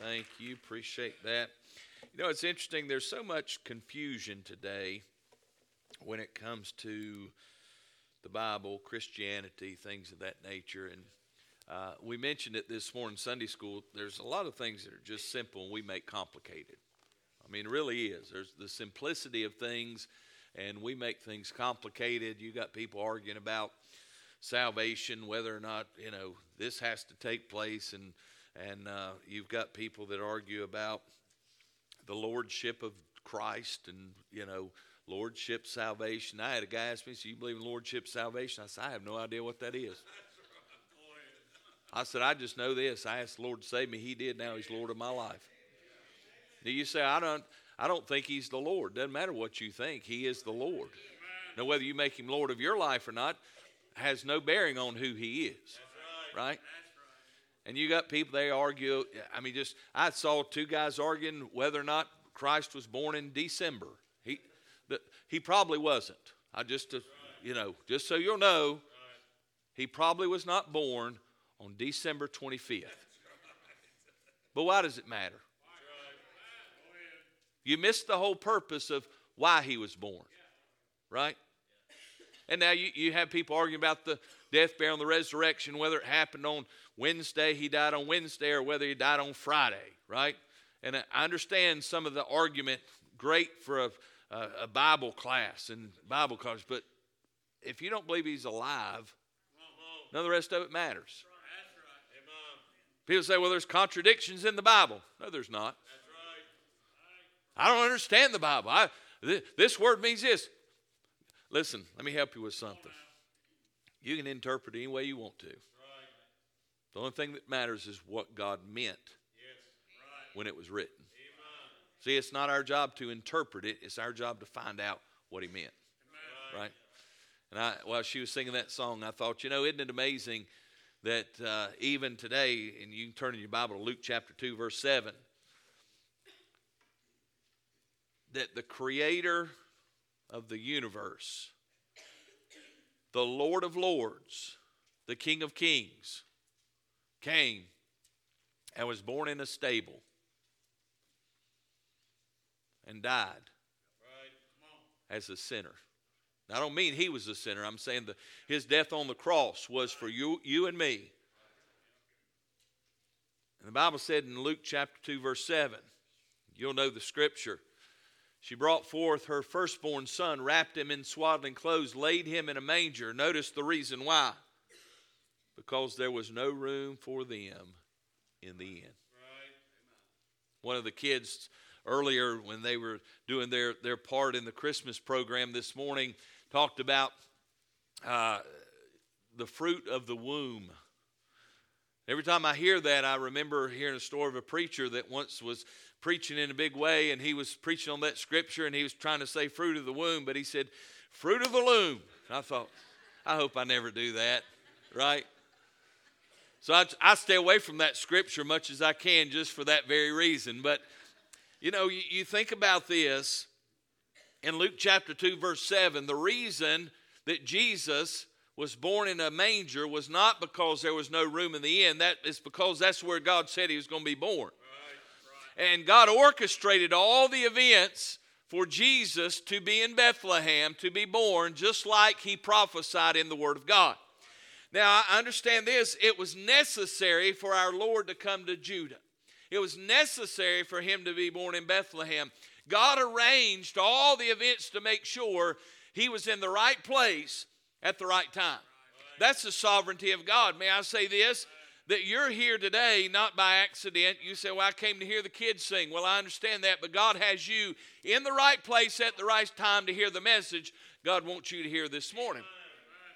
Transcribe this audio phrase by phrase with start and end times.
[0.00, 0.54] Thank you.
[0.54, 1.48] Appreciate that.
[2.14, 2.86] You know, it's interesting.
[2.86, 5.02] There's so much confusion today
[6.04, 7.30] when it comes to
[8.22, 10.86] the Bible, Christianity, things of that nature.
[10.86, 11.02] And
[11.68, 13.82] uh, we mentioned it this morning Sunday school.
[13.92, 16.76] There's a lot of things that are just simple and we make complicated.
[17.44, 18.30] I mean, it really is.
[18.30, 20.06] There's the simplicity of things,
[20.54, 22.40] and we make things complicated.
[22.40, 23.72] You got people arguing about
[24.40, 28.12] salvation, whether or not you know this has to take place, and
[28.56, 31.02] and uh, you've got people that argue about
[32.06, 32.92] the lordship of
[33.24, 34.70] Christ, and you know
[35.06, 36.40] lordship salvation.
[36.40, 38.90] I had a guy ask me, "So you believe in lordship salvation?" I said, "I
[38.90, 39.96] have no idea what that is."
[41.92, 43.06] I said, I just know this.
[43.06, 43.98] I asked the Lord to save me.
[43.98, 44.36] He did.
[44.36, 45.40] Now He's Lord of my life.
[46.64, 47.42] Do you say, I don't,
[47.78, 48.94] I don't think He's the Lord?
[48.94, 50.02] Doesn't matter what you think.
[50.02, 50.90] He is the Lord.
[51.56, 53.36] Now, whether you make Him Lord of your life or not
[53.94, 55.78] has no bearing on who He is.
[56.36, 56.60] Right?
[57.68, 59.04] And you got people, they argue.
[59.36, 63.30] I mean, just, I saw two guys arguing whether or not Christ was born in
[63.34, 63.88] December.
[64.24, 64.40] He,
[64.88, 66.32] the, he probably wasn't.
[66.54, 67.00] I just, uh,
[67.42, 68.80] you know, just so you'll know,
[69.74, 71.18] he probably was not born
[71.60, 72.84] on December 25th.
[74.54, 75.40] But why does it matter?
[77.64, 80.24] You missed the whole purpose of why he was born,
[81.10, 81.36] right?
[82.48, 84.18] And now you, you have people arguing about the
[84.52, 86.64] death, burial, and the resurrection, whether it happened on
[86.96, 89.76] Wednesday, he died on Wednesday, or whether he died on Friday,
[90.08, 90.36] right?
[90.82, 92.80] And I understand some of the argument,
[93.18, 93.90] great for a,
[94.30, 96.82] a, a Bible class and Bible college, but
[97.62, 99.14] if you don't believe he's alive,
[100.12, 101.24] none of the rest of it matters.
[103.06, 105.00] People say, well, there's contradictions in the Bible.
[105.20, 105.76] No, there's not.
[107.56, 108.70] I don't understand the Bible.
[108.70, 108.88] I,
[109.24, 110.48] th- this word means this.
[111.50, 112.92] Listen, let me help you with something.
[114.02, 115.54] You can interpret any way you want to.
[116.94, 118.98] The only thing that matters is what God meant
[120.34, 120.94] when it was written.
[122.00, 125.42] See, it's not our job to interpret it, it's our job to find out what
[125.42, 125.72] He meant.
[126.56, 126.70] Right?
[127.50, 130.46] And I, while she was singing that song, I thought, you know, isn't it amazing
[131.02, 134.56] that uh, even today, and you can turn in your Bible to Luke chapter 2,
[134.56, 135.12] verse 7,
[138.32, 139.50] that the creator
[140.30, 141.50] of the universe,
[143.12, 144.56] the Lord of lords,
[145.06, 146.22] the King of kings,
[147.20, 147.64] came
[148.76, 150.02] and was born in a stable
[152.86, 153.50] and died
[155.10, 155.74] as a sinner.
[156.48, 157.64] Now, I don't mean he was a sinner.
[157.64, 161.12] I'm saying that his death on the cross was for you, you and me.
[163.60, 165.78] And the Bible said in Luke chapter 2, verse 7,
[166.56, 167.60] you'll know the scripture.
[168.40, 172.60] She brought forth her firstborn son, wrapped him in swaddling clothes, laid him in a
[172.60, 173.12] manger.
[173.12, 174.32] Notice the reason why.
[175.56, 177.74] Because there was no room for them
[178.42, 178.92] in the inn.
[180.62, 181.48] One of the kids
[181.86, 186.14] earlier, when they were doing their, their part in the Christmas program this morning,
[186.50, 187.10] talked about
[188.06, 188.38] uh,
[189.36, 190.70] the fruit of the womb.
[192.06, 195.42] Every time I hear that, I remember hearing a story of a preacher that once
[195.42, 195.64] was
[196.00, 198.92] preaching in a big way, and he was preaching on that scripture, and he was
[198.92, 200.68] trying to say fruit of the womb, but he said,
[201.12, 202.00] fruit of the loom.
[202.28, 202.68] And I thought,
[203.26, 204.42] I hope I never do that,
[204.94, 205.24] right?
[206.60, 209.86] So I, I stay away from that scripture much as I can just for that
[209.86, 210.60] very reason.
[210.62, 210.80] But,
[211.60, 213.46] you know, you, you think about this
[214.42, 216.90] in Luke chapter 2, verse 7, the reason
[217.26, 218.26] that Jesus
[218.56, 221.98] was born in a manger was not because there was no room in the inn.
[221.98, 224.50] That is because that's where God said he was going to be born.
[225.58, 231.54] And God orchestrated all the events for Jesus to be in Bethlehem, to be born,
[231.54, 233.96] just like he prophesied in the Word of God.
[234.72, 235.96] Now, I understand this.
[236.00, 238.98] It was necessary for our Lord to come to Judah.
[239.50, 242.30] It was necessary for him to be born in Bethlehem.
[242.68, 245.56] God arranged all the events to make sure
[245.92, 247.46] he was in the right place
[247.82, 248.60] at the right time.
[249.18, 250.58] That's the sovereignty of God.
[250.58, 251.46] May I say this?
[251.88, 254.18] That you're here today not by accident.
[254.22, 255.90] You say, Well, I came to hear the kids sing.
[255.90, 257.74] Well, I understand that, but God has you
[258.04, 260.72] in the right place at the right time to hear the message
[261.04, 262.42] God wants you to hear this morning.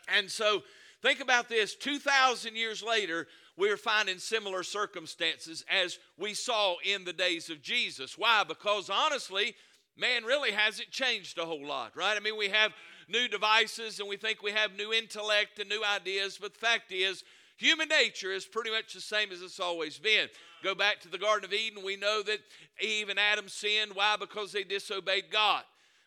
[0.08, 0.62] And so,
[1.02, 3.26] think about this 2,000 years later,
[3.58, 8.16] we're finding similar circumstances as we saw in the days of Jesus.
[8.16, 8.44] Why?
[8.46, 9.54] Because honestly,
[9.96, 12.16] man really hasn't changed a whole lot, right?
[12.16, 12.72] I mean, we have
[13.08, 16.90] new devices and we think we have new intellect and new ideas, but the fact
[16.90, 17.22] is,
[17.62, 20.28] human nature is pretty much the same as it's always been.
[20.62, 22.38] Go back to the Garden of Eden, we know that
[22.80, 23.92] Eve and Adam sinned.
[23.94, 24.16] Why?
[24.18, 25.62] Because they disobeyed God.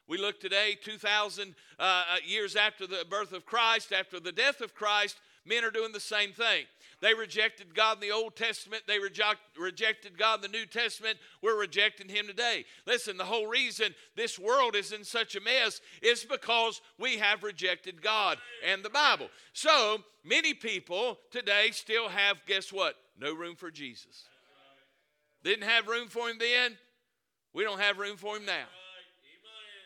[0.07, 4.61] We look today, 2,000 uh, uh, years after the birth of Christ, after the death
[4.61, 6.65] of Christ, men are doing the same thing.
[7.01, 8.83] They rejected God in the Old Testament.
[8.88, 11.18] They reject, rejected God in the New Testament.
[11.42, 12.65] We're rejecting Him today.
[12.88, 17.44] Listen, the whole reason this world is in such a mess is because we have
[17.44, 19.27] rejected God and the Bible.
[19.53, 22.95] So many people today still have, guess what?
[23.19, 24.24] No room for Jesus.
[25.44, 26.77] Didn't have room for Him then.
[27.53, 28.65] We don't have room for Him now.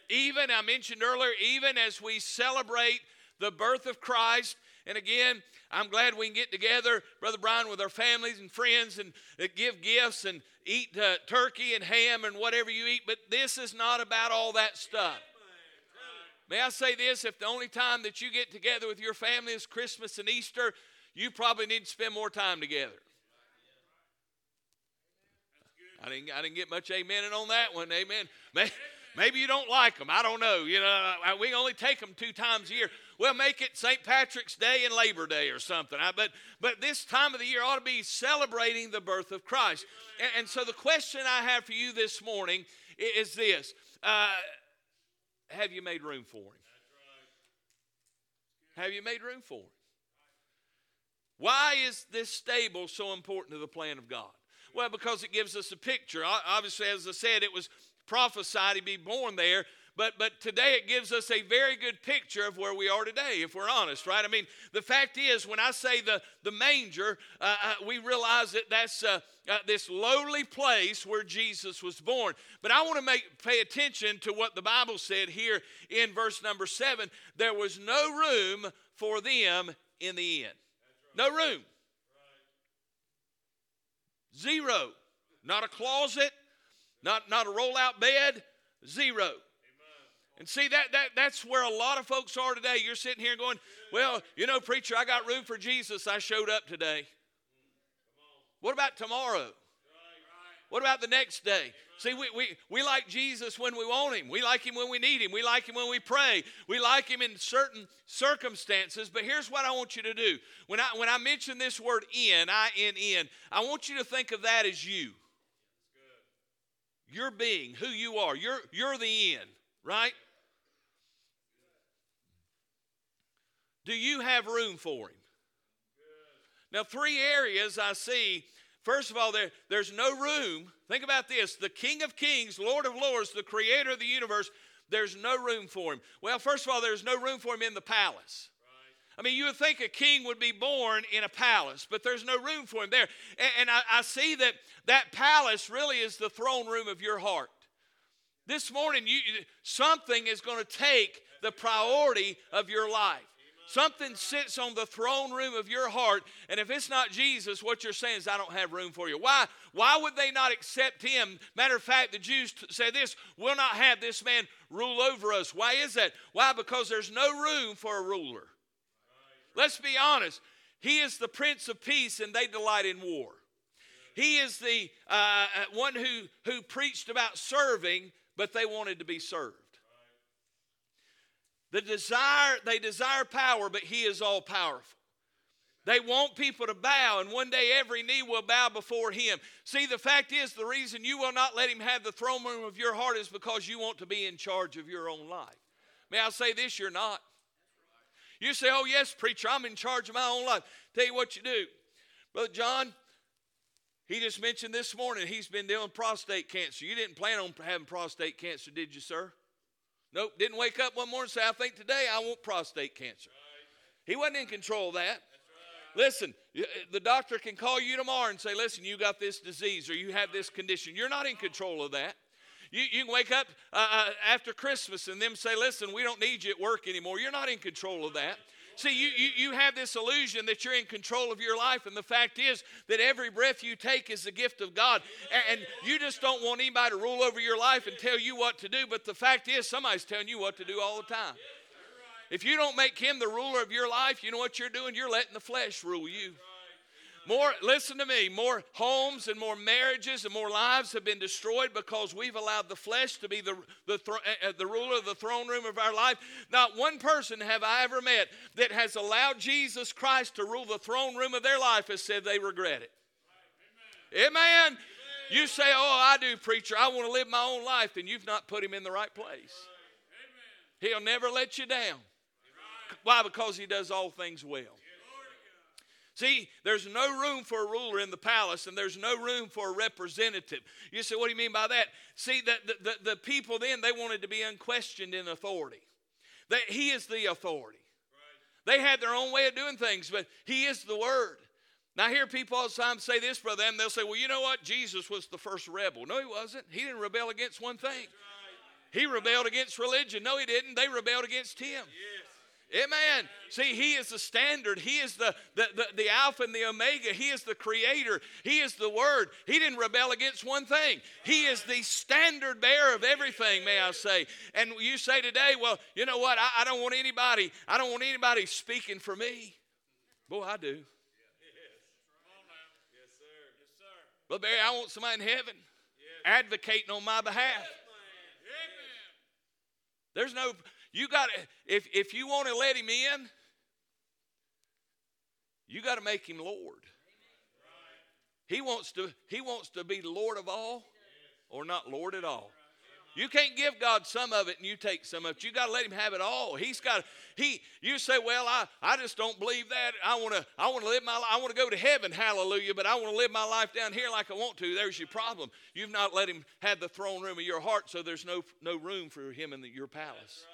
[0.10, 3.02] Even, I mentioned earlier, even as we celebrate
[3.40, 4.58] the birth of Christ,
[4.90, 8.98] and again, I'm glad we can get together, Brother Brian, with our families and friends
[8.98, 13.02] and uh, give gifts and eat uh, turkey and ham and whatever you eat.
[13.06, 15.20] But this is not about all that stuff.
[16.50, 17.24] May I say this?
[17.24, 20.74] If the only time that you get together with your family is Christmas and Easter,
[21.14, 22.92] you probably need to spend more time together.
[26.04, 27.92] I didn't, I didn't get much amening on that one.
[27.92, 28.72] Amen.
[29.20, 30.08] Maybe you don't like them.
[30.10, 30.64] I don't know.
[30.64, 32.90] You know, we only take them two times a year.
[33.20, 34.02] We'll make it St.
[34.02, 36.00] Patrick's Day and Labor Day or something.
[36.16, 36.30] But,
[36.62, 39.86] but this time of the year ought to be celebrating the birth of Christ.
[40.22, 42.64] And, and so the question I have for you this morning
[42.98, 43.74] is this
[44.04, 44.30] uh,
[45.50, 46.62] Have you made room for Him?
[48.78, 49.66] Have you made room for Him?
[51.40, 54.32] Why is this stable so important to the plan of God?
[54.74, 56.24] Well, because it gives us a picture.
[56.48, 57.70] Obviously, as I said, it was
[58.10, 59.66] prophesied he'd be born there.
[59.96, 63.42] But, but today it gives us a very good picture of where we are today,
[63.42, 64.24] if we're honest, right?
[64.24, 68.54] I mean, the fact is, when I say the, the manger, uh, uh, we realize
[68.54, 69.20] that that's uh,
[69.50, 72.34] uh this lowly place where Jesus was born.
[72.62, 75.60] But I want to make pay attention to what the Bible said here
[75.90, 77.12] in verse number seven.
[77.36, 80.50] There was no room for them in the inn.
[81.18, 81.60] No room.
[84.38, 84.92] Zero.
[85.44, 86.32] Not a closet,
[87.04, 88.44] not, not a roll out bed,
[88.88, 89.32] zero.
[90.38, 92.78] And see that, that that's where a lot of folks are today.
[92.84, 93.60] You're sitting here going,
[93.92, 96.08] Well, you know, preacher, I got room for Jesus.
[96.08, 97.06] I showed up today.
[98.62, 99.50] What about tomorrow?
[100.70, 101.74] What about the next day?
[101.98, 104.30] See, we, we, we like Jesus when we want him.
[104.30, 105.32] We like him when we need him.
[105.34, 106.44] We like him when we pray.
[106.70, 109.10] We like him in certain circumstances.
[109.10, 110.38] But here's what I want you to do.
[110.68, 114.06] When I, when I mention this word in, I N N, I want you to
[114.06, 115.12] think of that as you.
[117.12, 118.36] Your being, who you are.
[118.36, 119.50] You're, you're the end,
[119.84, 120.14] right?
[123.86, 125.16] Do you have room for him?
[126.72, 128.46] Now, three areas I see.
[128.84, 130.72] First of all, there, there's no room.
[130.88, 134.50] Think about this the King of Kings, Lord of Lords, the creator of the universe,
[134.90, 136.02] there's no room for him.
[136.22, 138.50] Well, first of all, there's no room for him in the palace.
[139.20, 142.24] I mean, you would think a king would be born in a palace, but there's
[142.24, 143.08] no room for him there.
[143.38, 144.54] And, and I, I, see that
[144.86, 147.50] that palace really is the throne room of your heart.
[148.48, 149.20] This morning, you,
[149.62, 153.20] something is going to take the priority of your life.
[153.68, 157.84] Something sits on the throne room of your heart, and if it's not Jesus, what
[157.84, 159.20] you're saying is, I don't have room for you.
[159.20, 159.46] Why?
[159.74, 161.40] Why would they not accept him?
[161.56, 165.34] Matter of fact, the Jews t- say this we'll not have this man rule over
[165.34, 165.54] us.
[165.54, 166.14] Why is that?
[166.32, 166.54] Why?
[166.54, 168.48] Because there's no room for a ruler.
[169.56, 170.42] Let's be honest.
[170.82, 173.32] He is the Prince of Peace, and they delight in war.
[174.16, 179.06] He is the uh, uh, one who, who preached about serving, but they wanted to
[179.06, 179.56] be served.
[181.72, 184.98] The desire, they desire power, but he is all powerful.
[185.86, 189.40] They want people to bow, and one day every knee will bow before him.
[189.64, 192.64] See, the fact is, the reason you will not let him have the throne room
[192.66, 195.48] of your heart is because you want to be in charge of your own life.
[196.12, 196.78] May I say this?
[196.78, 197.22] You're not.
[198.40, 200.64] You say, Oh, yes, preacher, I'm in charge of my own life.
[200.94, 201.66] Tell you what you do.
[202.34, 202.94] Brother John,
[204.08, 206.86] he just mentioned this morning he's been dealing prostate cancer.
[206.86, 209.32] You didn't plan on having prostate cancer, did you, sir?
[210.14, 213.30] Nope, didn't wake up one morning and say, I think today I want prostate cancer.
[214.06, 215.22] He wasn't in control of that.
[215.96, 219.90] Listen, uh, the doctor can call you tomorrow and say, Listen, you got this disease
[219.90, 220.96] or you have this condition.
[220.96, 222.16] You're not in control of that.
[222.72, 226.20] You, you can wake up uh, uh, after Christmas and them say, Listen, we don't
[226.20, 227.20] need you at work anymore.
[227.20, 228.38] You're not in control of that.
[228.76, 231.98] See, you, you, you have this illusion that you're in control of your life, and
[231.98, 235.02] the fact is that every breath you take is a gift of God.
[235.34, 238.38] And, and you just don't want anybody to rule over your life and tell you
[238.38, 241.14] what to do, but the fact is, somebody's telling you what to do all the
[241.14, 241.36] time.
[242.30, 244.96] If you don't make him the ruler of your life, you know what you're doing?
[244.96, 246.36] You're letting the flesh rule you.
[247.30, 251.76] More, listen to me, more homes and more marriages and more lives have been destroyed
[251.76, 253.56] because we've allowed the flesh to be the,
[253.86, 254.00] the,
[254.44, 256.18] uh, the ruler of the throne room of our life.
[256.52, 260.80] Not one person have I ever met that has allowed Jesus Christ to rule the
[260.80, 262.90] throne room of their life has said they regret it.
[264.12, 264.32] Amen.
[264.32, 264.78] Amen.
[265.30, 266.74] You say, Oh, I do, preacher.
[266.80, 269.14] I want to live my own life, and you've not put him in the right
[269.14, 269.54] place.
[270.80, 272.00] He'll never let you down.
[273.04, 273.22] Why?
[273.22, 274.79] Because he does all things well.
[276.20, 279.70] See, there's no room for a ruler in the palace, and there's no room for
[279.70, 280.60] a representative.
[280.92, 281.86] You say, what do you mean by that?
[282.16, 285.80] See, the, the, the, people then, they wanted to be unquestioned in authority.
[286.50, 287.80] That he is the authority.
[288.68, 288.78] Right.
[288.78, 291.38] They had their own way of doing things, but he is the word.
[291.96, 294.28] Now, I hear people all the time say this, brother, and they'll say, well, you
[294.28, 294.62] know what?
[294.62, 296.06] Jesus was the first rebel.
[296.06, 296.66] No, he wasn't.
[296.70, 297.92] He didn't rebel against one thing.
[297.92, 298.92] Right.
[298.92, 300.24] He rebelled against religion.
[300.24, 300.76] No, he didn't.
[300.76, 301.86] They rebelled against him.
[301.88, 302.29] Yes.
[302.74, 303.28] Amen.
[303.50, 304.78] See, He is the standard.
[304.78, 307.14] He is the, the, the, the, Alpha and the Omega.
[307.14, 308.22] He is the Creator.
[308.44, 309.30] He is the Word.
[309.48, 311.02] He didn't rebel against one thing.
[311.24, 314.28] He is the standard bearer of everything, may I say.
[314.54, 316.38] And you say today, well, you know what?
[316.38, 319.56] I, I don't want anybody, I don't want anybody speaking for me.
[320.30, 320.68] Boy, I do.
[320.68, 320.78] Yes.
[320.78, 320.86] Sir.
[322.94, 323.86] Yes, sir.
[324.30, 325.56] But Barry, I want somebody in heaven
[326.24, 327.66] advocating on my behalf.
[330.16, 330.54] There's no
[330.92, 333.30] you got to, if, if you want to let him in,
[335.68, 336.80] you got to make him Lord.
[338.48, 340.84] He wants to, he wants to be Lord of all
[341.50, 342.50] or not Lord at all.
[343.16, 345.44] You can't give God some of it and you take some of it.
[345.44, 346.56] You got to let him have it all.
[346.56, 347.04] He's got
[347.36, 349.92] he you say, "Well, I I just don't believe that.
[350.06, 352.74] I want to I want to live my I want to go to heaven, hallelujah,
[352.74, 355.08] but I want to live my life down here like I want to." There's your
[355.08, 355.50] problem.
[355.74, 358.78] You've not let him have the throne room of your heart, so there's no no
[358.78, 360.46] room for him in the, your palace.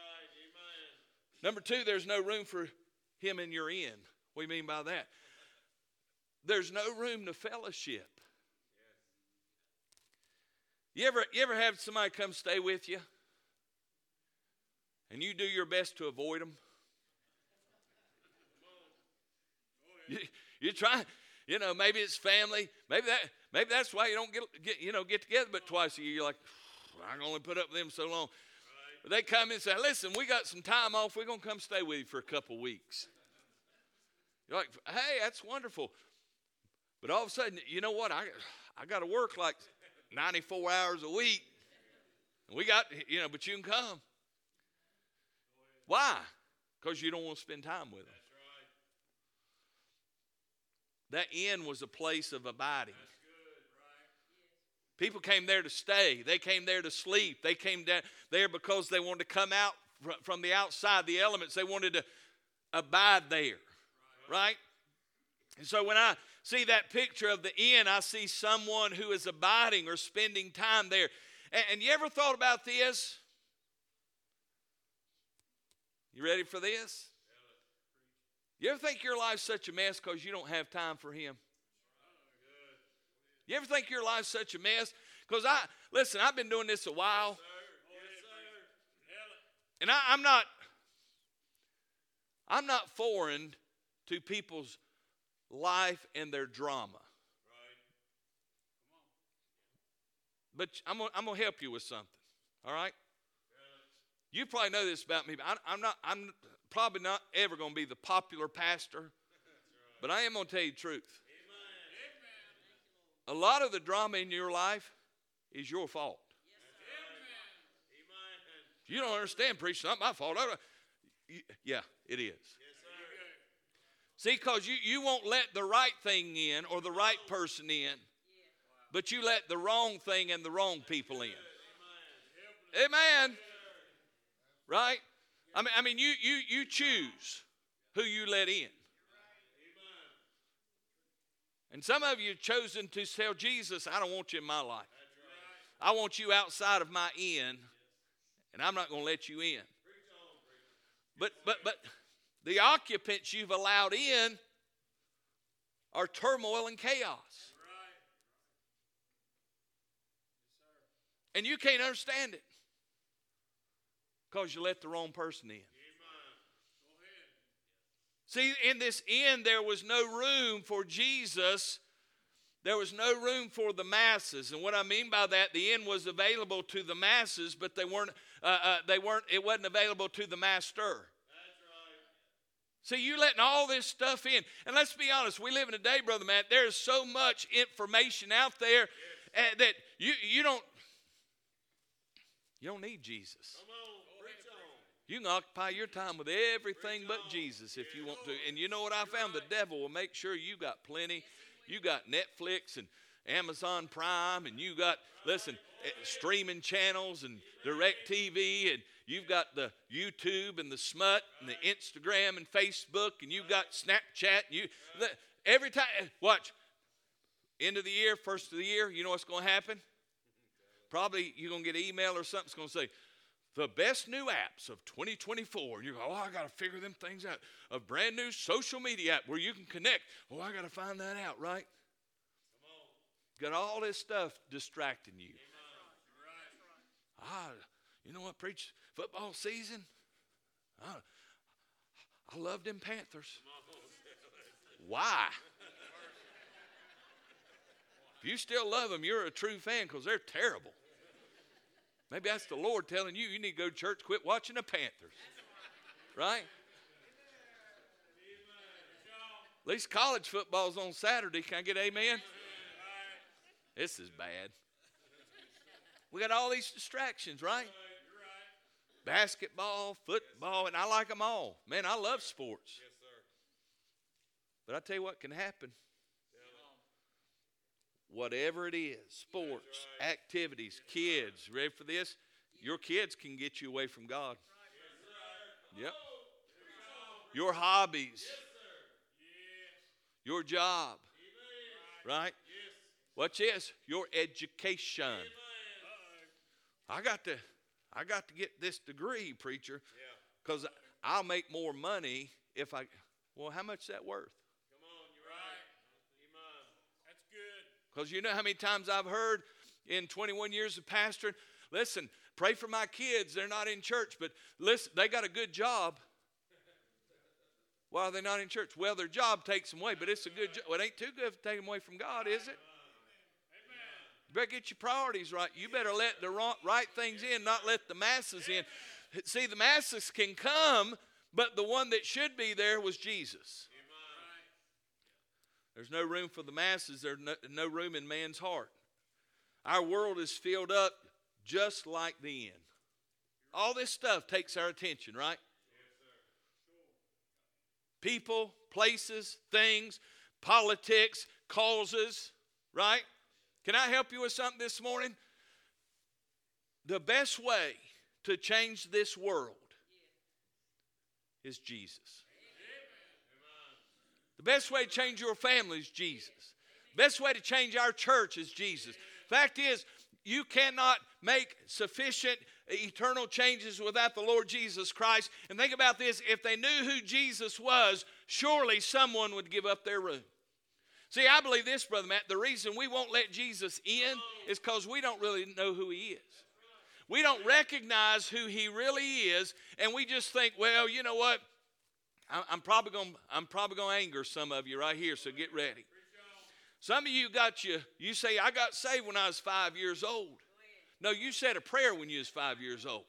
[1.45, 2.67] Number two, there's no room for
[3.19, 3.93] him in your inn.
[4.33, 5.05] What do you mean by that?
[6.43, 8.09] There's no room to fellowship.
[10.95, 12.97] You ever, you ever have somebody come stay with you?
[15.11, 16.53] And you do your best to avoid them?
[20.07, 20.17] You,
[20.59, 21.03] you try,
[21.45, 22.69] you know, maybe it's family.
[22.89, 23.19] Maybe that
[23.53, 26.13] maybe that's why you don't get, get you know get together but twice a year.
[26.13, 26.37] You're like,
[27.07, 28.29] I can only put up with them so long.
[29.09, 31.15] They come and say, listen, we got some time off.
[31.15, 33.07] We're going to come stay with you for a couple weeks.
[34.49, 35.91] You're like, hey, that's wonderful.
[37.01, 38.11] But all of a sudden, you know what?
[38.11, 38.23] I,
[38.77, 39.55] I got to work like
[40.15, 41.43] 94 hours a week.
[42.55, 44.01] We got, you know, but you can come.
[45.87, 46.17] Why?
[46.81, 48.13] Because you don't want to spend time with them.
[51.11, 52.95] That inn was a place of abiding.
[54.97, 56.23] People came there to stay.
[56.25, 57.43] They came there to sleep.
[57.43, 57.85] They came
[58.31, 59.73] there because they wanted to come out
[60.23, 61.53] from the outside, the elements.
[61.53, 62.03] They wanted to
[62.71, 63.57] abide there,
[64.29, 64.55] right?
[65.57, 69.27] And so when I see that picture of the inn, I see someone who is
[69.27, 71.09] abiding or spending time there.
[71.71, 73.17] And, you ever thought about this?
[76.13, 77.07] You ready for this?
[78.59, 81.35] You ever think your life's such a mess because you don't have time for Him?
[83.47, 84.93] You ever think your life's such a mess?
[85.27, 85.59] Because I,
[85.93, 87.37] listen, I've been doing this a while.
[89.81, 90.45] And I, I'm not,
[92.47, 93.53] I'm not foreign
[94.07, 94.77] to people's
[95.51, 96.99] life and their drama.
[100.57, 102.07] But I'm gonna, I'm gonna help you with something.
[102.63, 102.93] All right.
[104.31, 105.95] You probably know this about me, but I, am not.
[106.03, 106.31] I'm
[106.69, 109.11] probably not ever going to be the popular pastor,
[110.01, 111.03] but I am going to tell you the truth.
[113.27, 114.91] A lot of the drama in your life
[115.51, 116.19] is your fault.
[118.87, 119.71] You don't understand, preacher.
[119.71, 120.37] It's not my fault.
[121.63, 122.35] Yeah, it is.
[124.17, 127.93] See, because you, you won't let the right thing in or the right person in,
[128.93, 131.31] but you let the wrong thing and the wrong people in.
[132.75, 133.35] Amen.
[134.67, 134.99] Right?
[135.53, 137.43] I mean, I mean you, you, you choose
[137.95, 138.69] who you let in.
[141.75, 144.61] And some of you have chosen to tell Jesus, I don't want you in my
[144.61, 144.85] life.
[145.81, 147.57] I want you outside of my inn,
[148.53, 149.59] and I'm not going to let you in.
[151.19, 151.75] But but but
[152.45, 154.37] the occupants you've allowed in
[155.91, 157.51] are turmoil and chaos.
[161.35, 162.43] And you can't understand it
[164.31, 165.74] because you let the wrong person in.
[168.27, 171.79] See, in this inn, there was no room for Jesus.
[172.63, 174.51] There was no room for the masses.
[174.51, 177.85] And what I mean by that, the inn was available to the masses, but they
[177.85, 178.09] weren't,
[178.41, 181.07] uh, uh, they weren't, it wasn't available to the master.
[182.81, 184.43] See, you're letting all this stuff in.
[184.67, 188.31] And let's be honest, we live in a day, Brother Matt, there's so much information
[188.31, 188.87] out there
[189.35, 190.61] uh, that you, you don't
[192.61, 193.57] you don't need Jesus.
[195.07, 198.31] You can occupy your time with everything but Jesus if you want to.
[198.47, 199.33] And you know what I found?
[199.33, 201.23] The devil will make sure you got plenty.
[201.67, 202.87] You got Netflix and
[203.27, 209.71] Amazon Prime, and you got, listen, eh, streaming channels and DirecTV, and you've got the
[209.93, 214.41] YouTube and the smut and the Instagram and Facebook, and you've got Snapchat.
[214.49, 214.67] And you,
[215.45, 215.85] every time,
[216.21, 216.51] watch,
[217.59, 219.79] end of the year, first of the year, you know what's going to happen?
[220.91, 222.89] Probably you're going to get an email or something that's going to say,
[223.55, 225.77] the best new apps of 2024.
[225.77, 227.37] And you go, oh, I got to figure them things out.
[227.71, 230.01] A brand new social media app where you can connect.
[230.31, 231.65] Oh, I got to find that out, right?
[233.41, 235.33] Got all this stuff distracting you.
[237.21, 237.49] Ah,
[238.05, 238.73] you know what, preach?
[238.95, 239.83] Football season.
[240.81, 240.95] I,
[242.33, 243.39] I love them Panthers.
[244.87, 245.27] Why?
[248.19, 250.71] If you still love them, you're a true fan because they're terrible.
[252.11, 254.63] Maybe that's the Lord telling you you need to go to church, quit watching the
[254.63, 255.11] Panthers.
[256.17, 256.43] Right?
[259.65, 261.41] At least college football's on Saturday.
[261.41, 262.21] Can I get amen?
[263.75, 264.49] This is bad.
[266.11, 267.67] We got all these distractions, right?
[269.05, 271.57] Basketball, football, and I like them all.
[271.67, 272.79] Man, I love sports.
[274.65, 275.71] But I tell you what can happen.
[278.15, 282.15] Whatever it is, sports, activities, kids, ready for this?
[282.61, 284.37] Your kids can get you away from God.
[285.77, 285.91] Yep.
[287.33, 289.27] Your hobbies, yes,
[290.23, 290.95] your job,
[292.07, 292.31] right?
[293.15, 293.73] What's this?
[293.85, 295.19] Your education.
[296.87, 297.35] I got to,
[297.93, 299.81] I got to get this degree, preacher,
[300.41, 300.65] because
[301.03, 302.85] I'll make more money if I.
[303.35, 304.31] Well, how much is that worth?
[304.71, 305.67] Come on, you're right.
[306.23, 306.63] Amen.
[307.05, 307.67] That's good.
[307.95, 309.43] Because you know how many times I've heard
[309.87, 311.33] in 21 years of pastoring,
[311.71, 313.33] listen, pray for my kids.
[313.33, 315.95] They're not in church, but listen, they got a good job.
[317.91, 318.71] Why are they not in church?
[318.77, 320.65] Well, their job takes them away, but it's a good job.
[320.69, 322.57] Well, it ain't too good to take them away from God, is it?
[324.27, 325.49] You better get your priorities right.
[325.55, 328.65] You better let the right things in, not let the masses in.
[329.23, 330.95] See, the masses can come,
[331.33, 333.69] but the one that should be there was Jesus.
[335.75, 338.69] There's no room for the masses, there's no, no room in man's heart.
[339.65, 340.93] Our world is filled up
[341.43, 342.55] just like the end.
[343.53, 345.37] All this stuff takes our attention, right?
[345.73, 346.11] Yes, sir.
[348.01, 349.99] People, places, things,
[350.41, 352.31] politics, causes,
[352.73, 353.03] right?
[353.63, 355.15] Can I help you with something this morning?
[356.85, 357.73] The best way
[358.25, 359.55] to change this world
[361.43, 362.24] is Jesus.
[364.45, 366.29] Best way to change your family is Jesus.
[366.95, 368.95] Best way to change our church is Jesus.
[369.27, 369.85] Fact is,
[370.23, 375.31] you cannot make sufficient eternal changes without the Lord Jesus Christ.
[375.49, 379.83] And think about this if they knew who Jesus was, surely someone would give up
[379.83, 380.21] their room.
[381.09, 382.23] See, I believe this, Brother Matt.
[382.27, 386.09] The reason we won't let Jesus in is because we don't really know who he
[386.09, 386.19] is.
[387.07, 391.39] We don't recognize who he really is, and we just think, well, you know what?
[392.29, 395.53] I'm probably going I'm probably going to anger some of you right here, so get
[395.53, 395.85] ready.
[396.79, 400.03] Some of you got you you say I got saved when I was 5 years
[400.03, 400.37] old.
[401.01, 403.05] No, you said a prayer when you was 5 years old.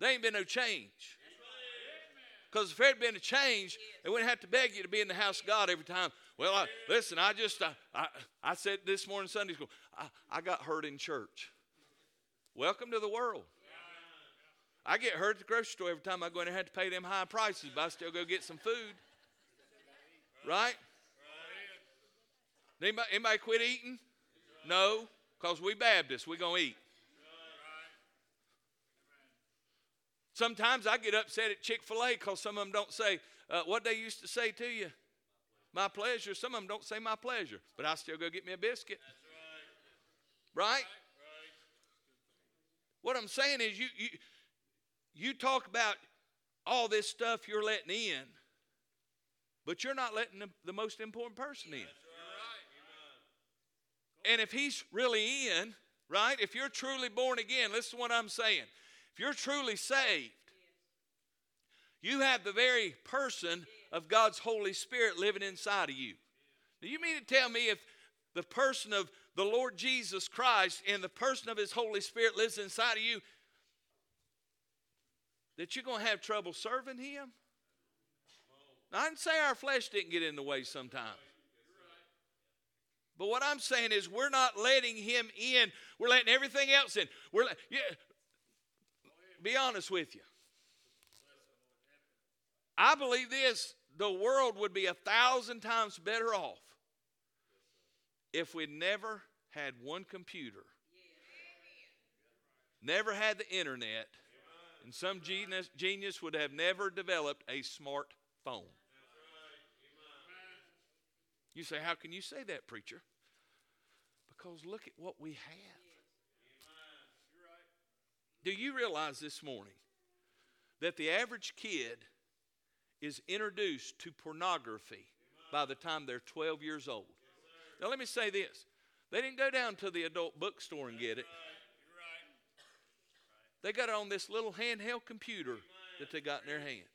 [0.00, 1.18] There ain't been no change.
[2.50, 5.00] Because if there had been a change, they wouldn't have to beg you to be
[5.00, 6.10] in the house of God every time.
[6.36, 8.06] Well, I, listen, I just, I, I,
[8.42, 11.52] I said this morning Sunday school, I, I got hurt in church.
[12.54, 13.44] Welcome to the world.
[14.84, 16.72] I get hurt at the grocery store every time I go in and have to
[16.72, 18.94] pay them high prices, but I still go get some food.
[20.48, 20.74] Right?
[22.82, 23.98] Anybody, anybody quit eating?
[24.68, 25.04] No,
[25.40, 26.76] because we Baptists, we're going to eat.
[30.34, 33.62] Sometimes I get upset at Chick fil A because some of them don't say uh,
[33.66, 34.90] what they used to say to you.
[35.74, 36.34] My pleasure.
[36.34, 38.98] Some of them don't say my pleasure, but I still go get me a biscuit.
[40.54, 40.66] Right.
[40.66, 40.84] right?
[43.02, 44.08] What I'm saying is, you, you,
[45.14, 45.96] you talk about
[46.66, 48.22] all this stuff you're letting in,
[49.66, 51.80] but you're not letting the, the most important person in.
[54.30, 55.74] And if he's really in,
[56.08, 56.36] right?
[56.40, 58.62] If you're truly born again, listen to what I'm saying.
[59.12, 60.30] If you're truly saved,
[62.00, 66.14] you have the very person of God's Holy Spirit living inside of you.
[66.80, 67.78] Do you mean to tell me if
[68.34, 72.58] the person of the Lord Jesus Christ and the person of His Holy Spirit lives
[72.58, 73.20] inside of you,
[75.58, 77.32] that you're going to have trouble serving Him?
[78.92, 81.18] Now, I didn't say our flesh didn't get in the way sometimes.
[83.18, 85.70] But what I'm saying is, we're not letting Him in.
[85.98, 87.06] We're letting everything else in.
[87.32, 87.78] We're yeah,
[89.42, 90.22] be honest with you.
[92.76, 96.58] I believe this the world would be a thousand times better off
[98.32, 100.64] if we never had one computer,
[102.82, 104.06] never had the internet,
[104.84, 108.70] and some genius, genius would have never developed a smartphone.
[111.54, 113.02] You say, How can you say that, preacher?
[114.28, 115.82] Because look at what we have.
[118.44, 119.74] Do you realize this morning
[120.80, 121.98] that the average kid
[123.00, 125.06] is introduced to pornography
[125.52, 127.04] by the time they're 12 years old?
[127.80, 128.66] Now, let me say this
[129.12, 131.26] they didn't go down to the adult bookstore and get it.
[133.62, 135.56] They got it on this little handheld computer
[136.00, 136.88] that they got in their hand.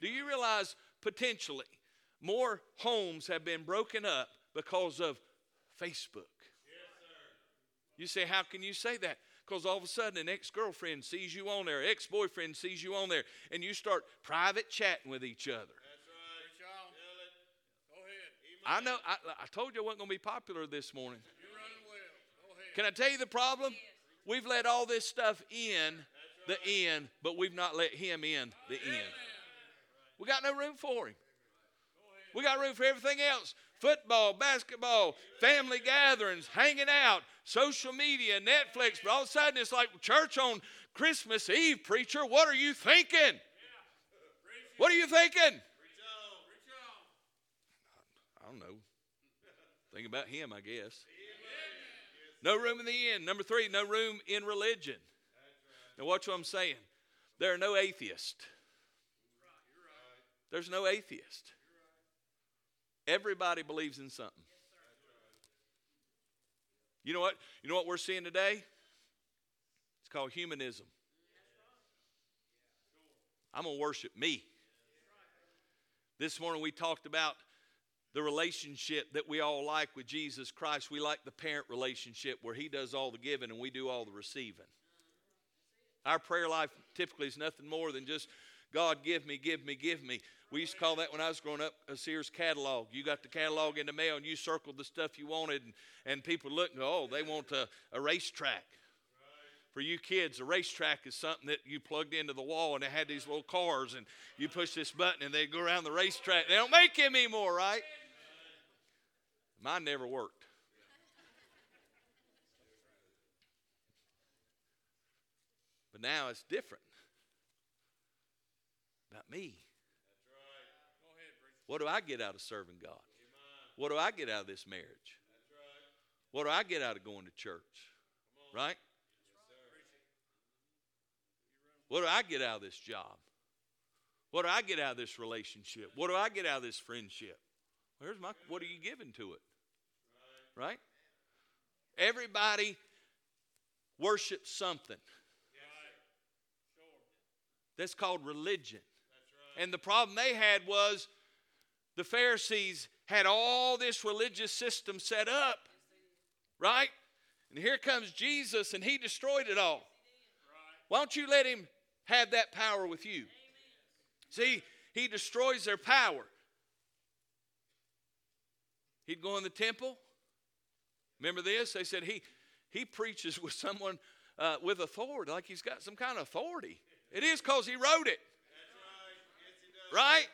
[0.00, 1.66] Do you realize potentially
[2.20, 5.18] more homes have been broken up because of
[5.80, 6.30] Facebook?
[7.96, 9.18] You say, How can you say that?
[9.46, 12.82] Because all of a sudden an ex girlfriend sees you on there, ex boyfriend sees
[12.82, 15.58] you on there, and you start private chatting with each other.
[15.58, 16.90] Preach on.
[17.90, 18.80] Go ahead.
[18.80, 21.20] I know, I, I told you I wasn't going to be popular this morning.
[21.42, 21.98] You're running well.
[22.42, 22.74] Go ahead.
[22.74, 23.74] Can I tell you the problem?
[24.26, 25.94] We've let all this stuff in
[26.46, 29.12] the end, but we've not let Him in the end.
[30.18, 31.14] We got no room for Him.
[32.34, 39.00] We got room for everything else football, basketball, family gatherings, hanging out, social media, Netflix.
[39.02, 40.62] But all of a sudden, it's like church on
[40.94, 42.24] Christmas Eve, preacher.
[42.24, 43.40] What are you thinking?
[44.78, 45.60] What are you thinking?
[48.38, 48.78] I don't know.
[49.92, 51.04] Think about him, I guess.
[52.42, 53.24] No room in the inn.
[53.24, 54.96] Number three, no room in religion.
[55.98, 56.76] Now, watch what I'm saying.
[57.38, 58.44] There are no atheists.
[60.50, 61.52] There's no atheist.
[63.06, 64.44] Everybody believes in something.
[67.04, 67.34] You know what?
[67.62, 68.62] You know what we're seeing today?
[70.00, 70.86] It's called humanism.
[73.54, 74.44] I'm going to worship me.
[76.18, 77.34] This morning we talked about
[78.14, 80.90] the relationship that we all like with Jesus Christ.
[80.90, 84.04] We like the parent relationship where He does all the giving and we do all
[84.04, 84.66] the receiving.
[86.04, 88.28] Our prayer life typically is nothing more than just,
[88.74, 90.20] God, give me, give me, give me.
[90.50, 92.88] We used to call that when I was growing up a Sears catalog.
[92.92, 95.72] You got the catalog in the mail and you circled the stuff you wanted, and,
[96.04, 98.64] and people look and go, oh, they want a, a racetrack.
[99.72, 102.90] For you kids, a racetrack is something that you plugged into the wall and it
[102.90, 104.04] had these little cars, and
[104.36, 106.48] you push this button and they go around the racetrack.
[106.48, 107.80] They don't make them anymore, right?
[109.62, 110.46] Mine never worked.
[115.92, 116.82] But now it's different.
[119.10, 119.54] About me.
[121.66, 122.98] What do I get out of serving God?
[123.76, 125.18] What do I get out of this marriage?
[126.32, 127.62] What do I get out of going to church?
[128.54, 128.76] Right?
[131.88, 133.16] What do I get out of this job?
[134.30, 135.92] What do I get out of this relationship?
[135.94, 137.38] What do I get out of this friendship?
[137.98, 139.40] Where's my what are you giving to it?
[140.56, 140.78] Right?
[141.98, 142.76] Everybody
[143.98, 144.96] worships something.
[147.78, 148.80] That's called religion.
[149.58, 151.08] And the problem they had was
[151.96, 155.58] the Pharisees had all this religious system set up,
[156.58, 156.88] right?
[157.50, 159.82] And here comes Jesus and he destroyed it all.
[160.88, 161.68] Why don't you let him
[162.04, 163.24] have that power with you?
[164.30, 164.62] See,
[164.94, 166.24] he destroys their power.
[169.06, 169.98] He'd go in the temple.
[171.22, 171.72] Remember this?
[171.72, 172.20] They said he
[172.70, 173.98] he preaches with someone
[174.38, 176.80] uh, with authority, like he's got some kind of authority.
[177.12, 178.18] It is because he wrote it,
[179.94, 180.26] right?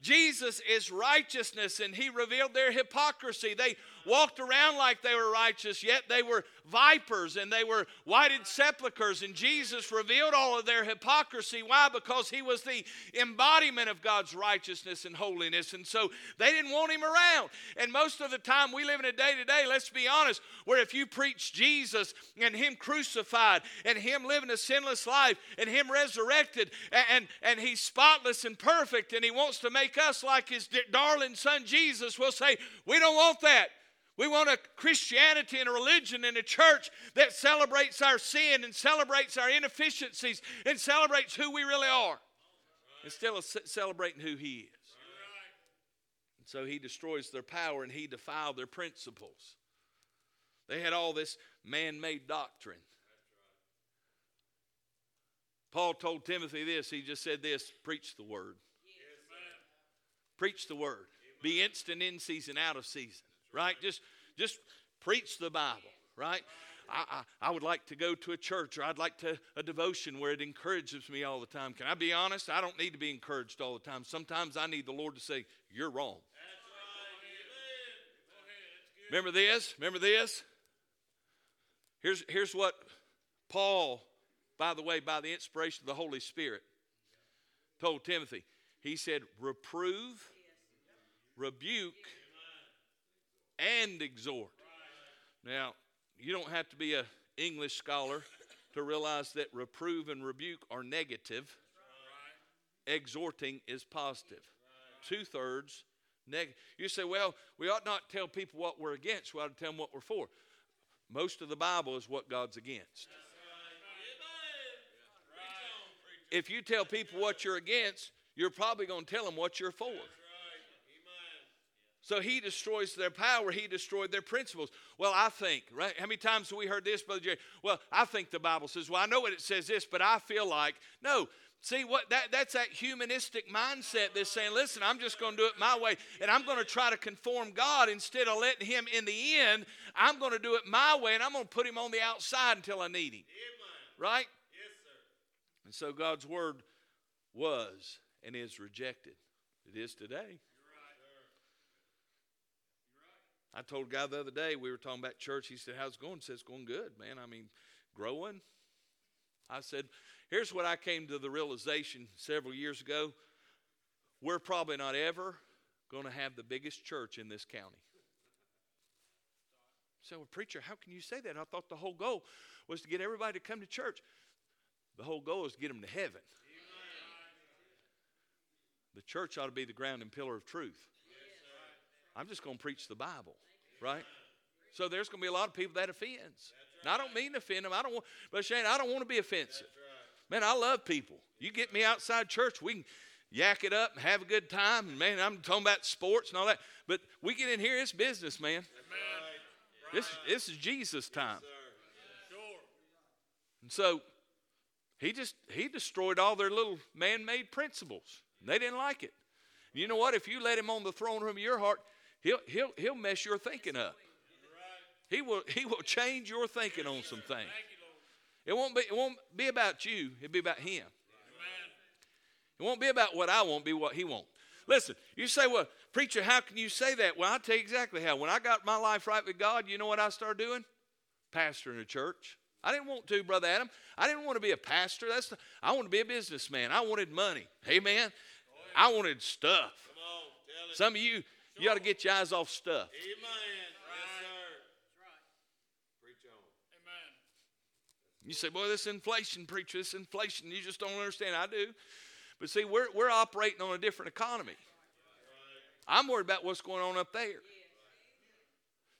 [0.00, 3.54] Jesus is righteousness, and he revealed their hypocrisy.
[3.54, 8.46] They walked around like they were righteous, yet they were vipers and they were whited
[8.46, 9.22] sepulchres.
[9.22, 11.62] And Jesus revealed all of their hypocrisy.
[11.62, 11.88] Why?
[11.92, 12.84] Because he was the
[13.20, 15.72] embodiment of God's righteousness and holiness.
[15.72, 17.50] And so they didn't want him around.
[17.76, 20.40] And most of the time, we live in a day to day, let's be honest,
[20.64, 25.68] where if you preach Jesus and him crucified and him living a sinless life and
[25.68, 30.22] him resurrected and, and, and he's spotless and perfect and he wants to make us
[30.22, 33.68] like his darling son Jesus, we'll say, We don't want that.
[34.18, 38.74] We want a Christianity and a religion and a church that celebrates our sin and
[38.74, 42.18] celebrates our inefficiencies and celebrates who we really are
[43.04, 44.68] instead of celebrating who He is.
[46.40, 49.56] And so He destroys their power and He defiled their principles.
[50.68, 52.78] They had all this man made doctrine.
[55.72, 56.90] Paul told Timothy this.
[56.90, 58.56] He just said this preach the word.
[60.36, 61.06] Preach the word.
[61.42, 63.76] Be instant in season, out of season right?
[63.80, 64.00] Just
[64.38, 64.58] just
[65.00, 65.80] preach the Bible,
[66.16, 66.42] right?
[66.90, 69.62] I, I, I, would like to go to a church or I'd like to a
[69.62, 71.72] devotion where it encourages me all the time.
[71.72, 72.50] Can I be honest?
[72.50, 74.04] I don't need to be encouraged all the time.
[74.04, 76.18] Sometimes I need the Lord to say, You're wrong.
[79.10, 79.74] Remember this?
[79.78, 80.42] Remember this?
[82.00, 82.74] Here's, here's what
[83.50, 84.02] Paul,
[84.58, 86.62] by the way, by the inspiration of the Holy Spirit,
[87.80, 88.44] told Timothy.
[88.80, 90.30] He said, Reprove,
[91.36, 91.94] rebuke,
[93.80, 94.50] and exhort.
[95.44, 95.74] Now,
[96.18, 97.04] you don't have to be an
[97.36, 98.22] English scholar
[98.74, 101.56] to realize that reprove and rebuke are negative.
[102.86, 104.42] Exhorting is positive.
[105.06, 105.84] Two thirds
[106.28, 106.56] negative.
[106.78, 109.34] You say, well, we ought not tell people what we're against.
[109.34, 110.28] We ought to tell them what we're for.
[111.12, 113.08] Most of the Bible is what God's against.
[116.30, 119.70] If you tell people what you're against, you're probably going to tell them what you're
[119.70, 119.92] for.
[122.02, 123.52] So he destroys their power.
[123.52, 124.70] He destroyed their principles.
[124.98, 125.94] Well, I think, right?
[125.96, 127.38] How many times have we heard this, Brother Jerry?
[127.62, 130.18] Well, I think the Bible says, well, I know what it says this, but I
[130.18, 131.28] feel like, no.
[131.64, 135.44] See what that that's that humanistic mindset that's saying, listen, I'm just going to do
[135.44, 138.86] it my way, and I'm going to try to conform God instead of letting him
[138.92, 141.64] in the end, I'm going to do it my way, and I'm going to put
[141.64, 143.22] him on the outside until I need him.
[143.96, 144.26] Right?
[144.52, 145.66] Yes, sir.
[145.66, 146.64] And so God's word
[147.32, 149.14] was and is rejected.
[149.72, 150.40] It is today.
[153.54, 155.48] I told a guy the other day, we were talking about church.
[155.48, 156.16] He said, How's it going?
[156.16, 157.16] He said, It's going good, man.
[157.22, 157.44] I mean,
[157.94, 158.40] growing.
[159.50, 159.86] I said,
[160.30, 163.12] Here's what I came to the realization several years ago.
[164.22, 165.36] We're probably not ever
[165.90, 167.76] going to have the biggest church in this county.
[170.02, 171.36] So, well, preacher, how can you say that?
[171.36, 172.24] I thought the whole goal
[172.68, 174.00] was to get everybody to come to church.
[174.96, 176.20] The whole goal is to get them to heaven.
[178.94, 180.78] The church ought to be the ground and pillar of truth.
[182.16, 183.34] I'm just going to preach the Bible,
[183.80, 184.04] right?
[184.72, 186.52] So there's going to be a lot of people that offends.
[186.84, 187.72] Now, I don't mean to offend them.
[187.74, 189.66] I don't want, but Shane, I don't want to be offensive.
[190.30, 191.16] Man, I love people.
[191.38, 192.84] You get me outside church, we can
[193.30, 194.88] yak it up and have a good time.
[194.88, 196.58] And man, I'm talking about sports and all that.
[196.86, 198.62] But we get in here, it's business, man.
[199.92, 201.38] This, this is Jesus time.
[201.40, 201.48] Sure.
[203.62, 204.00] And so
[204.98, 208.22] he just he destroyed all their little man-made principles.
[208.44, 209.12] They didn't like it.
[209.74, 210.14] You know what?
[210.14, 211.80] If you let him on the throne room of your heart,
[212.22, 213.96] he'll he'll he'll mess your thinking up.
[215.08, 217.28] He will he will change your thinking on some things.
[217.28, 218.46] Thank you, Lord.
[218.46, 220.10] It won't be it won't be about you.
[220.20, 220.84] It'll be about him.
[222.58, 224.28] It won't be about what I want, be what he wants.
[224.68, 227.18] Listen, you say, well, preacher, how can you say that?
[227.18, 228.14] Well, I'll tell you exactly how.
[228.14, 230.64] When I got my life right with God, you know what I started doing?
[231.34, 232.38] Pastoring a church.
[232.62, 233.68] I didn't want to, Brother Adam.
[233.98, 235.06] I didn't want to be a pastor.
[235.08, 236.70] That's the, I wanted to be a businessman.
[236.70, 237.48] I wanted money.
[237.68, 238.12] Amen.
[238.76, 239.72] I wanted stuff.
[239.88, 240.68] Come on.
[240.68, 240.76] Tell.
[240.76, 241.24] Some of you,
[241.58, 242.88] you ought to get your eyes off stuff.
[242.88, 242.88] Amen.
[243.12, 244.36] Yes, sir.
[244.84, 245.22] That's right.
[246.02, 246.40] Preach on.
[246.80, 247.10] Amen.
[248.24, 251.36] You say, boy, this inflation, preacher, this inflation, you just don't understand.
[251.36, 251.66] I do.
[252.40, 254.56] But see, we're, we're operating on a different economy.
[255.86, 257.40] I'm worried about what's going on up there.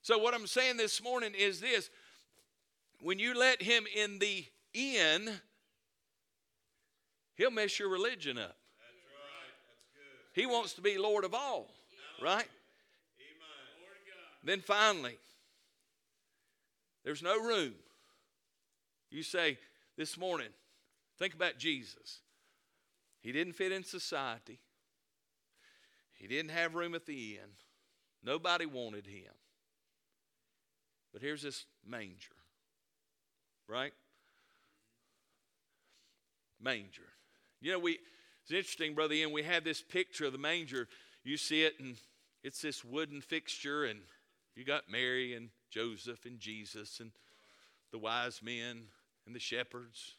[0.03, 1.89] So, what I'm saying this morning is this
[3.01, 5.31] when you let him in the inn,
[7.37, 8.57] he'll mess your religion up.
[8.79, 9.53] That's right.
[9.69, 10.41] That's good.
[10.41, 11.71] He wants to be Lord of all,
[12.23, 12.47] right?
[14.45, 15.17] Then finally,
[17.05, 17.75] there's no room.
[19.11, 19.59] You say
[19.97, 20.49] this morning,
[21.19, 22.21] think about Jesus.
[23.21, 24.59] He didn't fit in society,
[26.15, 27.51] he didn't have room at the inn,
[28.25, 29.33] nobody wanted him.
[31.13, 32.37] But here's this manger,
[33.69, 33.93] right?
[36.61, 37.03] Manger.
[37.61, 37.99] You know, we
[38.43, 40.89] it's interesting, Brother Ian, we have this picture of the manger.
[41.23, 41.97] You see it, and
[42.43, 44.01] it's this wooden fixture, and
[44.57, 47.13] you got Mary and Joseph and Jesus and
[47.93, 48.85] the wise men
[49.27, 50.15] and the shepherds.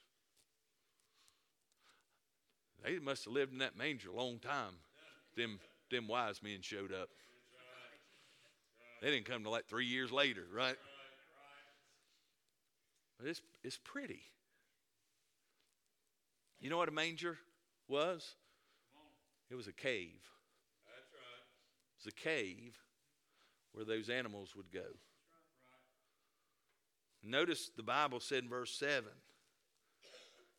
[2.83, 4.75] They must have lived in that manger a long time.
[5.35, 5.59] Them,
[5.89, 7.09] them wise men showed up.
[9.01, 10.75] They didn't come to like three years later, right?
[13.19, 14.21] But it's, it's pretty.
[16.59, 17.37] You know what a manger
[17.87, 18.35] was?
[19.49, 20.21] It was a cave.
[22.03, 22.77] Was a cave
[23.71, 24.85] where those animals would go.
[27.23, 29.05] Notice the Bible said in verse 7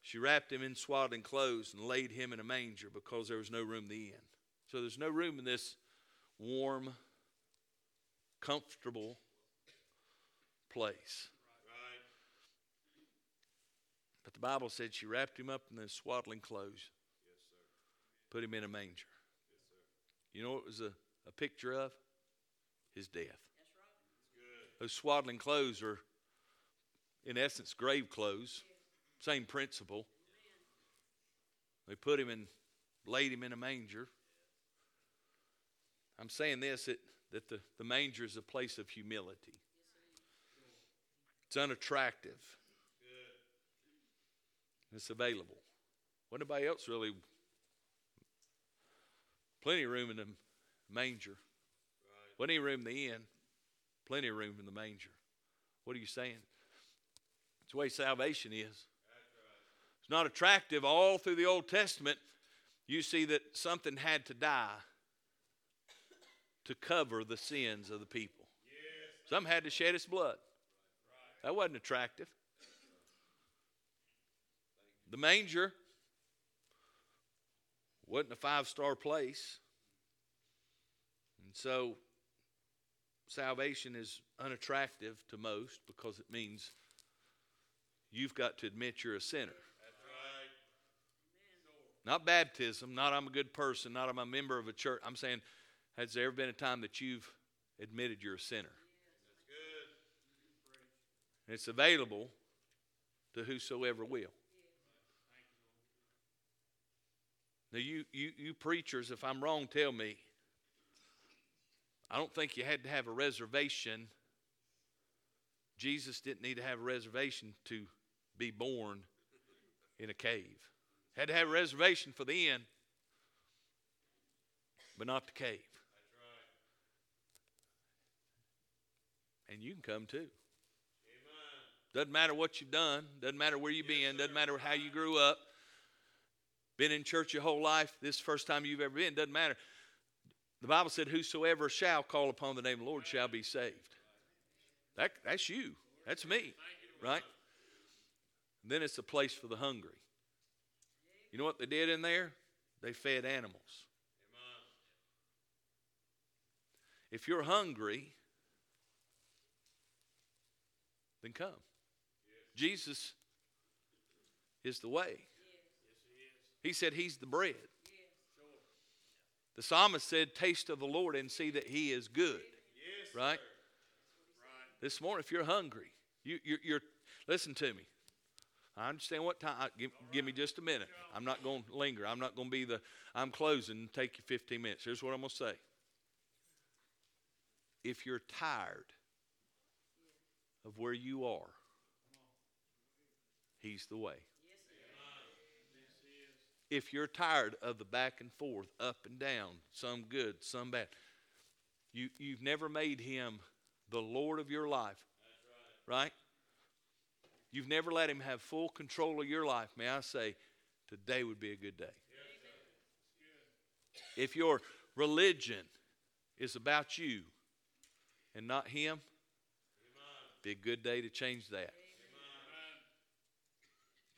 [0.01, 3.51] she wrapped him in swaddling clothes and laid him in a manger because there was
[3.51, 4.27] no room in the inn.
[4.71, 5.77] So there's no room in this
[6.39, 6.95] warm,
[8.41, 9.19] comfortable
[10.73, 11.31] place.
[14.25, 16.91] But the Bible said she wrapped him up in the swaddling clothes,
[18.31, 19.05] put him in a manger.
[20.35, 20.93] You know what it was a,
[21.27, 21.93] a picture of?
[22.95, 23.25] His death.
[24.35, 24.81] Good.
[24.81, 25.99] Those swaddling clothes are,
[27.27, 28.63] in essence, grave clothes.
[29.21, 30.07] Same principle.
[31.89, 32.47] They put him in,
[33.05, 34.09] laid him in a manger.
[36.21, 37.01] I'm saying this that,
[37.33, 39.61] that the, the manger is a place of humility.
[41.49, 42.41] It's unattractive.
[44.95, 45.57] It's available.
[46.29, 47.11] What anybody else really?
[49.63, 50.27] Plenty of room in the
[50.91, 51.31] manger.
[51.31, 52.39] Right.
[52.39, 53.21] Wasn't any room in the inn.
[54.07, 55.11] Plenty of room in the manger.
[55.85, 56.37] What are you saying?
[57.65, 58.87] It's the way salvation is.
[60.01, 60.85] It's not attractive.
[60.85, 62.19] All through the Old Testament,
[62.87, 64.77] you see that something had to die
[66.65, 68.45] to cover the sins of the people.
[69.29, 70.37] Some had to shed its blood.
[71.43, 72.29] That wasn't attractive.
[75.11, 75.73] The manger
[78.07, 79.59] wasn't a five star place.
[81.55, 81.95] And so
[83.29, 86.73] salvation is unattractive to most because it means
[88.11, 89.47] you've got to admit you're a sinner.
[89.47, 90.01] That's
[92.07, 92.11] right.
[92.11, 95.01] Not baptism, not I'm a good person, not I'm a member of a church.
[95.07, 95.43] I'm saying,
[95.97, 97.31] has there ever been a time that you've
[97.81, 98.69] admitted you're a sinner?
[101.47, 102.31] And it's available
[103.35, 104.33] to whosoever will.
[107.73, 110.17] Now, you, you, you preachers, if I'm wrong, tell me.
[112.15, 114.07] I don't think you had to have a reservation.
[115.77, 117.87] Jesus didn't need to have a reservation to
[118.39, 119.01] be born
[119.99, 120.57] in a cave.
[121.17, 122.61] Had to have a reservation for the inn,
[124.97, 125.59] but not the cave.
[129.53, 130.27] And you can come too.
[131.95, 135.19] Doesn't matter what you've done, doesn't matter where you've been, doesn't matter how you grew
[135.19, 135.39] up.
[136.77, 139.57] Been in church your whole life, this first time you've ever been, doesn't matter.
[140.65, 143.75] The Bible said, Whosoever shall call upon the name of the Lord shall be saved.
[144.97, 145.73] That, that's you.
[146.07, 146.55] That's me.
[147.03, 147.21] Right?
[148.63, 149.91] And then it's a place for the hungry.
[151.31, 152.33] You know what they did in there?
[152.83, 153.85] They fed animals.
[157.11, 158.15] If you're hungry,
[161.23, 161.61] then come.
[162.57, 163.13] Jesus
[164.65, 165.19] is the way.
[166.63, 167.53] He said he's the bread.
[169.57, 172.41] The psalmist said, Taste of the Lord and see that he is good.
[173.15, 173.39] Right?
[174.81, 175.93] This morning, if you're hungry,
[176.25, 176.81] you, you're, you're
[177.29, 177.83] listen to me.
[178.77, 179.69] I understand what time.
[179.79, 180.89] Give, give, me just a minute.
[181.15, 182.07] I'm not going to linger.
[182.07, 182.81] I'm not going to be the.
[183.15, 183.89] I'm closing.
[183.93, 184.85] Take you 15 minutes.
[184.85, 185.53] Here's what I'm going to say.
[187.85, 188.87] If you're tired
[190.67, 191.51] of where you are,
[193.61, 194.17] He's the way.
[196.71, 200.89] If you're tired of the back and forth, up and down, some good, some bad,
[201.93, 203.39] you, you've never made Him
[203.91, 204.99] the Lord of your life.
[205.87, 206.13] Right?
[207.53, 209.69] You've never let Him have full control of your life.
[209.77, 210.35] May I say,
[210.89, 211.85] today would be a good day.
[214.17, 214.61] If your
[214.97, 215.65] religion
[216.39, 217.21] is about you
[218.35, 219.01] and not Him,
[220.43, 221.71] be a good day to change that.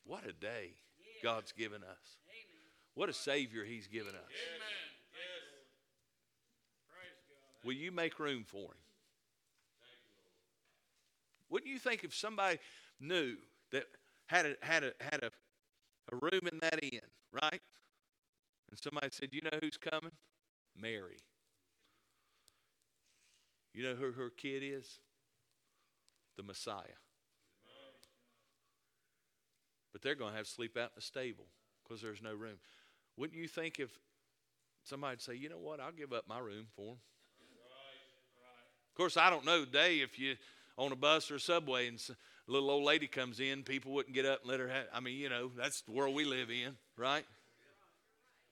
[0.04, 0.70] What a day
[1.22, 2.16] God's given us.
[2.96, 4.32] What a Savior He's given us.
[7.62, 8.80] Will you make room for Him?
[11.50, 12.58] Wouldn't you think if somebody
[12.98, 13.36] knew
[13.70, 13.84] that
[14.26, 15.30] had a, had a, had a,
[16.12, 17.00] a room in that inn,
[17.32, 17.60] right?
[18.70, 20.12] And somebody said, You know who's coming?
[20.76, 21.18] Mary.
[23.74, 25.00] You know who her kid is?
[26.36, 26.98] The Messiah.
[29.92, 31.46] But they're going to have to sleep out in the stable
[31.82, 32.58] because there's no room.
[33.16, 33.90] Wouldn't you think if
[34.84, 36.98] somebody'd say, you know what, I'll give up my room for them?
[38.90, 40.36] Of course, I don't know today if you
[40.78, 44.14] on a bus or a subway and a little old lady comes in, people wouldn't
[44.14, 44.86] get up and let her have.
[44.92, 47.24] I mean, you know, that's the world we live in, right?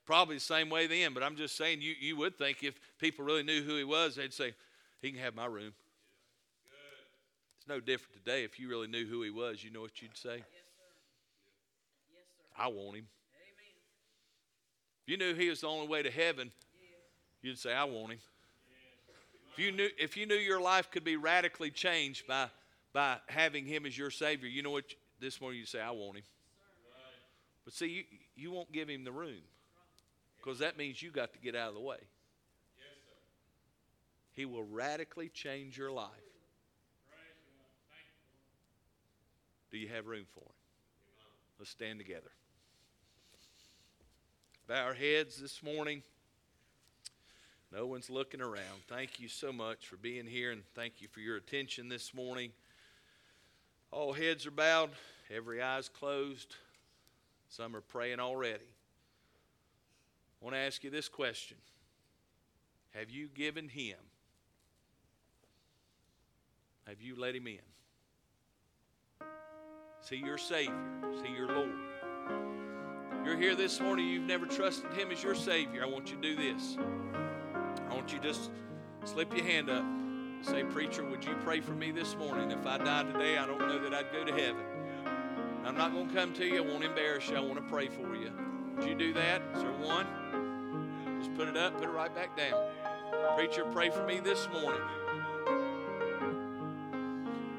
[0.05, 3.24] Probably the same way then, but I'm just saying you, you would think if people
[3.24, 4.55] really knew who he was, they'd say,
[5.00, 5.72] he can have my room.
[7.59, 8.44] It's no different today.
[8.44, 10.37] If you really knew who he was, you know what you'd say?
[10.37, 10.85] Yes, sir.
[12.12, 12.62] Yes, sir.
[12.62, 13.07] I want him.
[15.07, 16.51] If you knew he was the only way to heaven,
[17.43, 18.19] you'd say, I want him.
[19.53, 22.49] If you knew if you knew your life could be radically changed by
[22.93, 24.85] by having him as your savior, you know what
[25.21, 26.25] this morning you say, I want him.
[27.64, 29.43] But see, you, you won't give him the room
[30.38, 31.99] because that means you got to get out of the way.
[34.33, 36.11] He will radically change your life.
[39.71, 40.52] Do you have room for him?
[41.59, 42.31] Let's stand together.
[44.67, 46.02] Bow our heads this morning.
[47.71, 48.81] No one's looking around.
[48.88, 52.50] Thank you so much for being here and thank you for your attention this morning.
[53.90, 54.88] All heads are bowed,
[55.35, 56.56] every eye's closed.
[57.50, 58.65] Some are praying already.
[60.40, 61.58] I want to ask you this question
[62.94, 63.98] Have you given him?
[66.87, 67.58] Have you let him in?
[70.00, 70.73] See your Savior,
[71.23, 71.94] see your Lord.
[73.25, 75.83] You're here this morning, you've never trusted him as your Savior.
[75.83, 76.77] I want you to do this.
[77.88, 78.50] I want you to just
[79.04, 79.83] slip your hand up.
[79.83, 82.50] and Say, Preacher, would you pray for me this morning?
[82.50, 84.62] If I die today, I don't know that I'd go to heaven.
[85.64, 86.58] I'm not going to come to you.
[86.58, 87.37] I won't embarrass you.
[87.37, 88.31] I want to pray for you.
[88.77, 89.40] Would you do that?
[89.54, 90.06] Is there one?
[91.18, 92.62] Just put it up, put it right back down.
[93.37, 94.83] Preacher, pray for me this morning.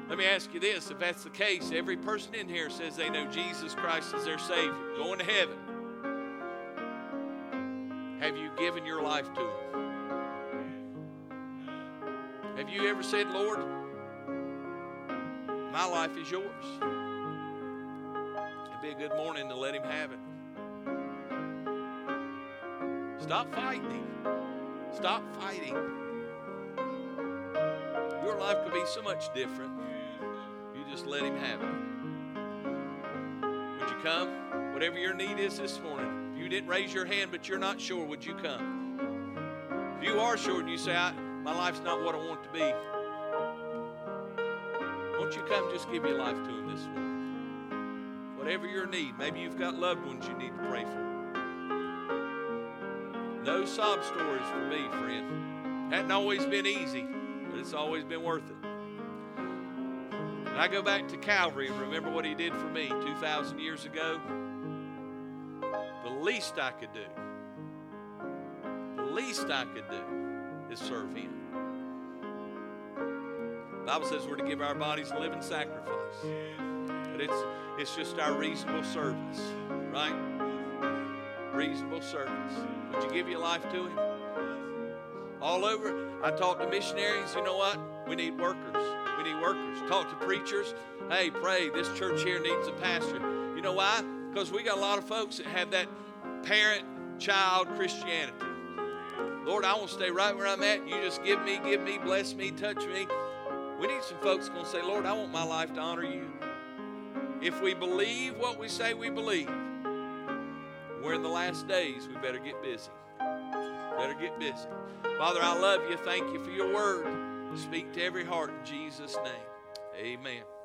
[0.08, 3.10] Let me ask you this if that's the case, every person in here says they
[3.10, 5.56] know Jesus Christ is their Savior, going to heaven.
[8.20, 9.50] Have you given your life to Him?
[12.56, 13.58] Have you ever said, Lord,
[15.72, 16.64] my life is yours?
[18.68, 20.18] It'd be a good morning to let Him have it.
[23.18, 24.06] Stop fighting
[24.96, 25.74] Stop fighting.
[28.24, 29.72] Your life could be so much different.
[30.96, 31.68] Just let Him have it.
[33.80, 34.72] Would you come?
[34.72, 36.32] Whatever your need is this morning.
[36.32, 39.36] If you didn't raise your hand, but you're not sure, would you come?
[39.98, 42.72] If you are sure and you say, My life's not what I want to be,
[45.18, 48.38] won't you come just give your life to Him this morning?
[48.38, 51.04] Whatever your need, maybe you've got loved ones you need to pray for.
[53.44, 55.92] No sob stories for me, friend.
[55.92, 57.06] Hadn't always been easy,
[57.50, 58.65] but it's always been worth it.
[60.56, 63.84] And I go back to Calvary and remember what he did for me 2,000 years
[63.84, 64.18] ago.
[66.02, 67.04] The least I could do,
[68.96, 71.28] the least I could do is serve him.
[73.80, 76.24] The Bible says we're to give our bodies a living sacrifice.
[76.86, 77.44] But it's
[77.78, 79.42] it's just our reasonable service,
[79.92, 80.16] right?
[81.52, 82.54] Reasonable service.
[82.94, 83.98] Would you give your life to him?
[85.42, 86.18] All over.
[86.24, 87.78] I talk to missionaries, you know what?
[88.08, 88.95] We need workers.
[89.26, 89.78] Need workers.
[89.88, 90.72] Talk to preachers.
[91.10, 91.68] Hey, pray.
[91.68, 93.18] This church here needs a pastor.
[93.56, 94.04] You know why?
[94.30, 95.88] Because we got a lot of folks that have that
[96.44, 96.84] parent
[97.18, 98.36] child Christianity.
[99.44, 100.86] Lord, I want to stay right where I'm at.
[100.86, 103.08] You just give me, give me, bless me, touch me.
[103.80, 106.30] We need some folks going to say, Lord, I want my life to honor you.
[107.42, 109.50] If we believe what we say we believe,
[111.02, 112.06] we're in the last days.
[112.06, 112.90] We better get busy.
[113.18, 114.68] Better get busy.
[115.18, 115.96] Father, I love you.
[115.96, 117.25] Thank you for your word.
[117.56, 119.98] Speak to every heart in Jesus' name.
[119.98, 120.55] Amen.